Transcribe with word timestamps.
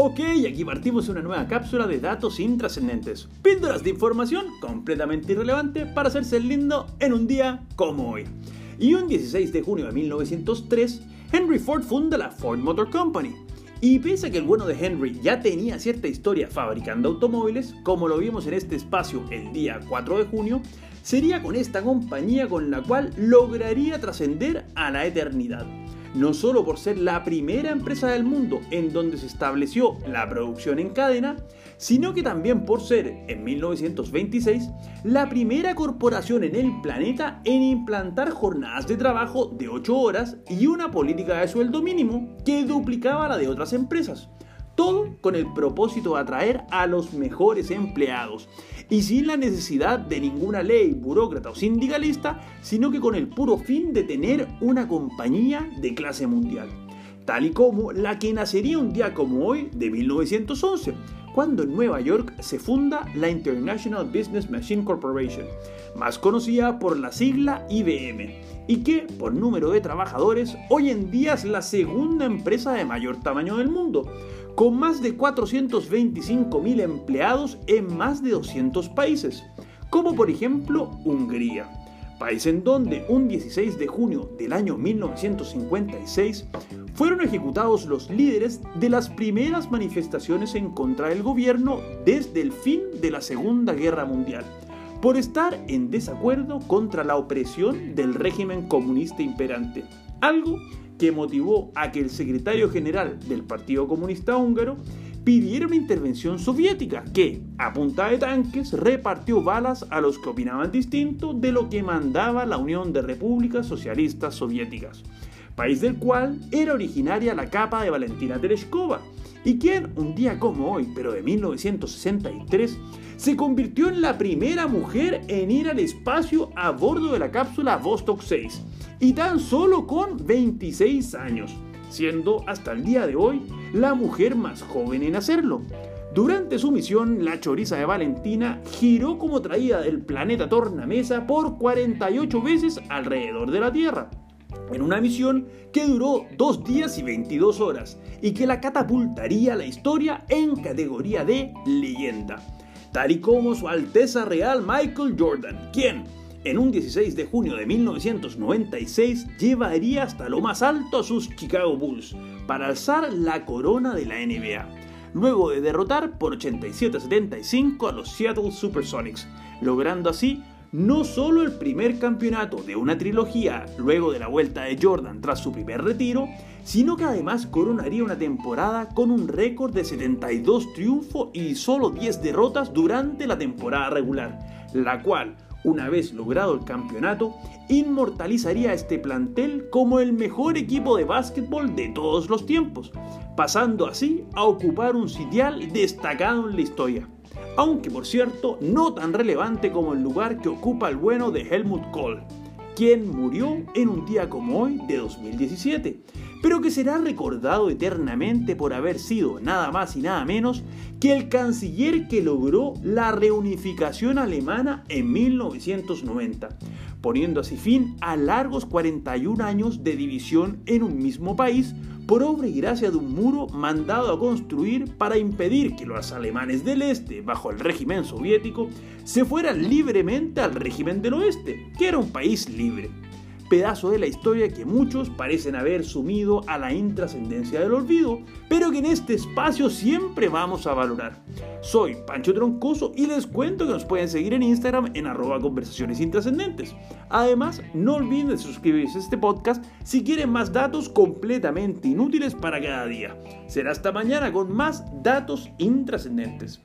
Ok, 0.00 0.20
aquí 0.48 0.64
partimos 0.64 1.08
una 1.08 1.22
nueva 1.22 1.48
cápsula 1.48 1.88
de 1.88 1.98
datos 1.98 2.38
intrascendentes. 2.38 3.26
Píldoras 3.42 3.82
de 3.82 3.90
información 3.90 4.46
completamente 4.60 5.32
irrelevante 5.32 5.86
para 5.86 6.08
hacerse 6.08 6.38
lindo 6.38 6.86
en 7.00 7.12
un 7.12 7.26
día 7.26 7.66
como 7.74 8.12
hoy. 8.12 8.24
Y 8.78 8.94
un 8.94 9.08
16 9.08 9.52
de 9.52 9.60
junio 9.60 9.86
de 9.86 9.92
1903, 9.92 11.02
Henry 11.32 11.58
Ford 11.58 11.82
funda 11.82 12.16
la 12.16 12.30
Ford 12.30 12.60
Motor 12.60 12.90
Company. 12.90 13.34
Y 13.80 13.98
pese 13.98 14.28
a 14.28 14.30
que 14.30 14.38
el 14.38 14.44
bueno 14.44 14.66
de 14.66 14.78
Henry 14.78 15.18
ya 15.20 15.40
tenía 15.40 15.80
cierta 15.80 16.06
historia 16.06 16.46
fabricando 16.46 17.08
automóviles, 17.08 17.74
como 17.82 18.06
lo 18.06 18.18
vimos 18.18 18.46
en 18.46 18.54
este 18.54 18.76
espacio 18.76 19.24
el 19.32 19.52
día 19.52 19.80
4 19.88 20.18
de 20.18 20.24
junio, 20.26 20.62
sería 21.02 21.42
con 21.42 21.56
esta 21.56 21.82
compañía 21.82 22.48
con 22.48 22.70
la 22.70 22.84
cual 22.84 23.12
lograría 23.16 24.00
trascender 24.00 24.64
a 24.76 24.92
la 24.92 25.06
eternidad 25.06 25.66
no 26.14 26.34
solo 26.34 26.64
por 26.64 26.78
ser 26.78 26.98
la 26.98 27.24
primera 27.24 27.70
empresa 27.70 28.08
del 28.08 28.24
mundo 28.24 28.60
en 28.70 28.92
donde 28.92 29.18
se 29.18 29.26
estableció 29.26 29.96
la 30.06 30.28
producción 30.28 30.78
en 30.78 30.90
cadena, 30.90 31.36
sino 31.76 32.14
que 32.14 32.22
también 32.22 32.64
por 32.64 32.80
ser, 32.80 33.24
en 33.28 33.44
1926, 33.44 34.70
la 35.04 35.28
primera 35.28 35.74
corporación 35.74 36.44
en 36.44 36.56
el 36.56 36.80
planeta 36.80 37.40
en 37.44 37.62
implantar 37.62 38.30
jornadas 38.30 38.86
de 38.86 38.96
trabajo 38.96 39.46
de 39.46 39.68
8 39.68 39.96
horas 39.96 40.36
y 40.48 40.66
una 40.66 40.90
política 40.90 41.40
de 41.40 41.48
sueldo 41.48 41.82
mínimo 41.82 42.36
que 42.44 42.64
duplicaba 42.64 43.28
la 43.28 43.38
de 43.38 43.48
otras 43.48 43.72
empresas. 43.72 44.28
Todo 44.78 45.16
con 45.20 45.34
el 45.34 45.52
propósito 45.52 46.14
de 46.14 46.20
atraer 46.20 46.62
a 46.70 46.86
los 46.86 47.12
mejores 47.12 47.72
empleados 47.72 48.48
y 48.88 49.02
sin 49.02 49.26
la 49.26 49.36
necesidad 49.36 49.98
de 49.98 50.20
ninguna 50.20 50.62
ley, 50.62 50.92
burócrata 50.92 51.50
o 51.50 51.54
sindicalista, 51.56 52.40
sino 52.62 52.92
que 52.92 53.00
con 53.00 53.16
el 53.16 53.26
puro 53.26 53.58
fin 53.58 53.92
de 53.92 54.04
tener 54.04 54.46
una 54.60 54.86
compañía 54.86 55.68
de 55.80 55.96
clase 55.96 56.28
mundial. 56.28 56.68
Tal 57.24 57.46
y 57.46 57.50
como 57.50 57.90
la 57.90 58.20
que 58.20 58.32
nacería 58.32 58.78
un 58.78 58.92
día 58.92 59.14
como 59.14 59.44
hoy 59.44 59.68
de 59.72 59.90
1911, 59.90 60.94
cuando 61.38 61.62
en 61.62 61.72
Nueva 61.72 62.00
York 62.00 62.34
se 62.40 62.58
funda 62.58 63.06
la 63.14 63.30
International 63.30 64.04
Business 64.06 64.50
Machine 64.50 64.82
Corporation, 64.82 65.46
más 65.94 66.18
conocida 66.18 66.80
por 66.80 66.98
la 66.98 67.12
sigla 67.12 67.64
IBM, 67.70 68.40
y 68.66 68.78
que, 68.78 69.06
por 69.20 69.32
número 69.32 69.70
de 69.70 69.80
trabajadores, 69.80 70.56
hoy 70.68 70.90
en 70.90 71.12
día 71.12 71.34
es 71.34 71.44
la 71.44 71.62
segunda 71.62 72.24
empresa 72.24 72.72
de 72.72 72.84
mayor 72.84 73.20
tamaño 73.20 73.58
del 73.58 73.68
mundo, 73.68 74.12
con 74.56 74.76
más 74.80 75.00
de 75.00 75.16
425.000 75.16 76.80
empleados 76.80 77.56
en 77.68 77.96
más 77.96 78.20
de 78.20 78.30
200 78.30 78.88
países, 78.88 79.44
como 79.90 80.16
por 80.16 80.30
ejemplo 80.30 80.90
Hungría, 81.04 81.68
país 82.18 82.46
en 82.46 82.64
donde 82.64 83.06
un 83.08 83.28
16 83.28 83.78
de 83.78 83.86
junio 83.86 84.28
del 84.36 84.52
año 84.52 84.76
1956 84.76 86.48
fueron 86.98 87.20
ejecutados 87.20 87.86
los 87.86 88.10
líderes 88.10 88.60
de 88.74 88.88
las 88.88 89.08
primeras 89.08 89.70
manifestaciones 89.70 90.56
en 90.56 90.70
contra 90.70 91.10
del 91.10 91.22
gobierno 91.22 91.78
desde 92.04 92.40
el 92.40 92.50
fin 92.50 92.80
de 93.00 93.12
la 93.12 93.20
Segunda 93.20 93.72
Guerra 93.72 94.04
Mundial, 94.04 94.44
por 95.00 95.16
estar 95.16 95.56
en 95.68 95.92
desacuerdo 95.92 96.58
contra 96.58 97.04
la 97.04 97.14
opresión 97.14 97.94
del 97.94 98.14
régimen 98.14 98.66
comunista 98.66 99.22
imperante, 99.22 99.84
algo 100.20 100.58
que 100.98 101.12
motivó 101.12 101.70
a 101.76 101.92
que 101.92 102.00
el 102.00 102.10
secretario 102.10 102.68
general 102.68 103.20
del 103.28 103.44
Partido 103.44 103.86
Comunista 103.86 104.36
Húngaro 104.36 104.76
pidiera 105.22 105.66
una 105.66 105.76
intervención 105.76 106.40
soviética 106.40 107.04
que, 107.14 107.42
a 107.58 107.72
punta 107.72 108.08
de 108.08 108.18
tanques, 108.18 108.72
repartió 108.72 109.40
balas 109.40 109.86
a 109.90 110.00
los 110.00 110.18
que 110.18 110.30
opinaban 110.30 110.72
distinto 110.72 111.32
de 111.32 111.52
lo 111.52 111.68
que 111.68 111.80
mandaba 111.80 112.44
la 112.44 112.56
Unión 112.56 112.92
de 112.92 113.02
Repúblicas 113.02 113.66
Socialistas 113.66 114.34
Soviéticas, 114.34 115.04
país 115.58 115.80
del 115.80 115.96
cual 115.96 116.38
era 116.52 116.72
originaria 116.72 117.34
la 117.34 117.50
capa 117.50 117.82
de 117.82 117.90
Valentina 117.90 118.40
Tereshkova, 118.40 119.00
y 119.44 119.58
quien, 119.58 119.90
un 119.96 120.14
día 120.14 120.38
como 120.38 120.70
hoy, 120.70 120.88
pero 120.94 121.10
de 121.12 121.20
1963, 121.20 122.78
se 123.16 123.36
convirtió 123.36 123.88
en 123.88 124.00
la 124.00 124.16
primera 124.16 124.68
mujer 124.68 125.20
en 125.26 125.50
ir 125.50 125.68
al 125.68 125.80
espacio 125.80 126.50
a 126.54 126.70
bordo 126.70 127.12
de 127.12 127.18
la 127.18 127.32
cápsula 127.32 127.76
Vostok 127.76 128.22
6 128.22 128.62
y 129.00 129.14
tan 129.14 129.40
solo 129.40 129.84
con 129.84 130.24
26 130.24 131.16
años, 131.16 131.52
siendo 131.90 132.44
hasta 132.46 132.70
el 132.70 132.84
día 132.84 133.08
de 133.08 133.16
hoy 133.16 133.42
la 133.72 133.94
mujer 133.94 134.36
más 134.36 134.62
joven 134.62 135.02
en 135.02 135.16
hacerlo. 135.16 135.62
Durante 136.14 136.60
su 136.60 136.70
misión, 136.70 137.24
la 137.24 137.40
choriza 137.40 137.76
de 137.76 137.84
Valentina 137.84 138.60
giró 138.78 139.18
como 139.18 139.42
traída 139.42 139.80
del 139.80 140.02
planeta 140.02 140.48
Tornamesa 140.48 141.26
por 141.26 141.58
48 141.58 142.42
veces 142.42 142.80
alrededor 142.88 143.50
de 143.50 143.60
la 143.60 143.72
Tierra, 143.72 144.08
en 144.72 144.82
una 144.82 145.00
misión 145.00 145.48
que 145.72 145.86
duró 145.86 146.26
2 146.36 146.64
días 146.64 146.98
y 146.98 147.02
22 147.02 147.60
horas 147.60 147.98
y 148.20 148.32
que 148.32 148.46
la 148.46 148.60
catapultaría 148.60 149.54
a 149.54 149.56
la 149.56 149.66
historia 149.66 150.24
en 150.28 150.56
categoría 150.56 151.24
de 151.24 151.52
leyenda, 151.66 152.42
tal 152.92 153.10
y 153.10 153.20
como 153.20 153.54
su 153.54 153.68
Alteza 153.68 154.24
Real 154.24 154.62
Michael 154.66 155.16
Jordan, 155.18 155.70
quien 155.72 156.04
en 156.44 156.58
un 156.58 156.70
16 156.70 157.16
de 157.16 157.26
junio 157.26 157.56
de 157.56 157.66
1996 157.66 159.26
llevaría 159.38 160.04
hasta 160.04 160.28
lo 160.28 160.40
más 160.40 160.62
alto 160.62 161.00
a 161.00 161.04
sus 161.04 161.34
Chicago 161.36 161.76
Bulls 161.76 162.14
para 162.46 162.68
alzar 162.68 163.12
la 163.12 163.44
corona 163.44 163.94
de 163.94 164.06
la 164.06 164.24
NBA, 164.24 164.68
luego 165.14 165.50
de 165.50 165.60
derrotar 165.60 166.18
por 166.18 166.32
87 166.34 167.00
75 167.00 167.88
a 167.88 167.92
los 167.92 168.10
Seattle 168.10 168.52
Supersonics, 168.52 169.26
logrando 169.60 170.10
así 170.10 170.42
no 170.72 171.04
solo 171.04 171.42
el 171.42 171.52
primer 171.52 171.98
campeonato 171.98 172.62
de 172.62 172.76
una 172.76 172.98
trilogía 172.98 173.66
luego 173.78 174.12
de 174.12 174.18
la 174.18 174.28
vuelta 174.28 174.62
de 174.64 174.78
Jordan 174.80 175.20
tras 175.20 175.40
su 175.40 175.52
primer 175.52 175.82
retiro, 175.82 176.28
sino 176.62 176.96
que 176.96 177.04
además 177.04 177.46
coronaría 177.46 178.04
una 178.04 178.18
temporada 178.18 178.88
con 178.90 179.10
un 179.10 179.28
récord 179.28 179.72
de 179.72 179.84
72 179.84 180.72
triunfos 180.74 181.30
y 181.32 181.54
solo 181.54 181.90
10 181.90 182.22
derrotas 182.22 182.72
durante 182.72 183.26
la 183.26 183.38
temporada 183.38 183.90
regular, 183.90 184.38
la 184.74 185.02
cual 185.02 185.36
una 185.64 185.88
vez 185.88 186.12
logrado 186.12 186.54
el 186.54 186.64
campeonato, 186.64 187.34
inmortalizaría 187.68 188.70
a 188.70 188.74
este 188.74 188.98
plantel 188.98 189.68
como 189.70 190.00
el 190.00 190.12
mejor 190.12 190.56
equipo 190.56 190.96
de 190.96 191.04
básquetbol 191.04 191.74
de 191.74 191.88
todos 191.88 192.28
los 192.30 192.46
tiempos, 192.46 192.92
pasando 193.36 193.86
así 193.86 194.24
a 194.34 194.44
ocupar 194.44 194.94
un 194.94 195.08
sitial 195.08 195.72
destacado 195.72 196.48
en 196.48 196.56
la 196.56 196.62
historia. 196.62 197.08
Aunque 197.58 197.90
por 197.90 198.06
cierto, 198.06 198.56
no 198.60 198.94
tan 198.94 199.12
relevante 199.12 199.72
como 199.72 199.92
el 199.92 200.00
lugar 200.00 200.40
que 200.40 200.48
ocupa 200.48 200.88
el 200.88 200.96
bueno 200.96 201.32
de 201.32 201.40
Helmut 201.40 201.90
Kohl, 201.90 202.22
quien 202.76 203.10
murió 203.10 203.64
en 203.74 203.88
un 203.88 204.06
día 204.06 204.30
como 204.30 204.60
hoy 204.60 204.80
de 204.86 204.98
2017, 204.98 206.00
pero 206.40 206.60
que 206.60 206.70
será 206.70 206.98
recordado 206.98 207.68
eternamente 207.68 208.54
por 208.54 208.72
haber 208.72 209.00
sido 209.00 209.40
nada 209.40 209.72
más 209.72 209.96
y 209.96 210.02
nada 210.02 210.24
menos 210.24 210.62
que 211.00 211.12
el 211.12 211.28
canciller 211.28 212.06
que 212.06 212.22
logró 212.22 212.74
la 212.84 213.10
reunificación 213.10 214.18
alemana 214.18 214.84
en 214.88 215.12
1990, 215.12 216.50
poniendo 217.00 217.40
así 217.40 217.56
fin 217.56 217.96
a 218.00 218.14
largos 218.14 218.66
41 218.66 219.44
años 219.44 219.82
de 219.82 219.96
división 219.96 220.62
en 220.66 220.84
un 220.84 220.96
mismo 220.96 221.34
país 221.34 221.74
por 222.08 222.22
obra 222.22 222.48
y 222.48 222.54
gracia 222.54 222.90
de 222.90 222.96
un 222.96 223.14
muro 223.14 223.48
mandado 223.48 224.10
a 224.10 224.18
construir 224.18 224.96
para 224.96 225.18
impedir 225.18 225.76
que 225.76 225.84
los 225.84 226.10
alemanes 226.10 226.64
del 226.64 226.80
este, 226.80 227.20
bajo 227.20 227.50
el 227.50 227.58
régimen 227.60 228.02
soviético, 228.02 228.70
se 229.04 229.26
fueran 229.26 229.68
libremente 229.68 230.40
al 230.40 230.54
régimen 230.54 231.02
del 231.02 231.12
oeste, 231.12 231.70
que 231.78 231.86
era 231.86 231.98
un 231.98 232.10
país 232.10 232.48
libre 232.48 232.88
pedazo 233.48 233.90
de 233.90 233.98
la 233.98 234.06
historia 234.06 234.48
que 234.48 234.64
muchos 234.64 235.10
parecen 235.10 235.56
haber 235.56 235.84
sumido 235.84 236.42
a 236.46 236.58
la 236.58 236.72
intrascendencia 236.72 237.60
del 237.60 237.72
olvido, 237.72 238.20
pero 238.48 238.70
que 238.70 238.78
en 238.78 238.86
este 238.86 239.14
espacio 239.14 239.70
siempre 239.70 240.28
vamos 240.28 240.66
a 240.66 240.74
valorar. 240.74 241.22
Soy 241.60 241.96
Pancho 242.06 242.34
Troncoso 242.34 242.92
y 242.94 243.06
les 243.06 243.26
cuento 243.26 243.66
que 243.66 243.72
nos 243.72 243.84
pueden 243.84 244.08
seguir 244.08 244.34
en 244.34 244.42
Instagram 244.42 244.90
en 244.94 245.06
arroba 245.06 245.40
conversaciones 245.40 246.00
intrascendentes. 246.00 246.74
Además, 247.08 247.62
no 247.74 247.96
olviden 247.96 248.28
de 248.28 248.38
suscribirse 248.38 248.98
a 248.98 249.00
este 249.00 249.18
podcast 249.18 249.64
si 249.84 250.04
quieren 250.04 250.30
más 250.30 250.52
datos 250.52 250.88
completamente 250.88 251.88
inútiles 251.88 252.34
para 252.34 252.60
cada 252.60 252.86
día. 252.86 253.16
Será 253.46 253.72
hasta 253.72 253.92
mañana 253.92 254.32
con 254.32 254.52
más 254.52 254.84
datos 255.02 255.50
intrascendentes. 255.58 256.60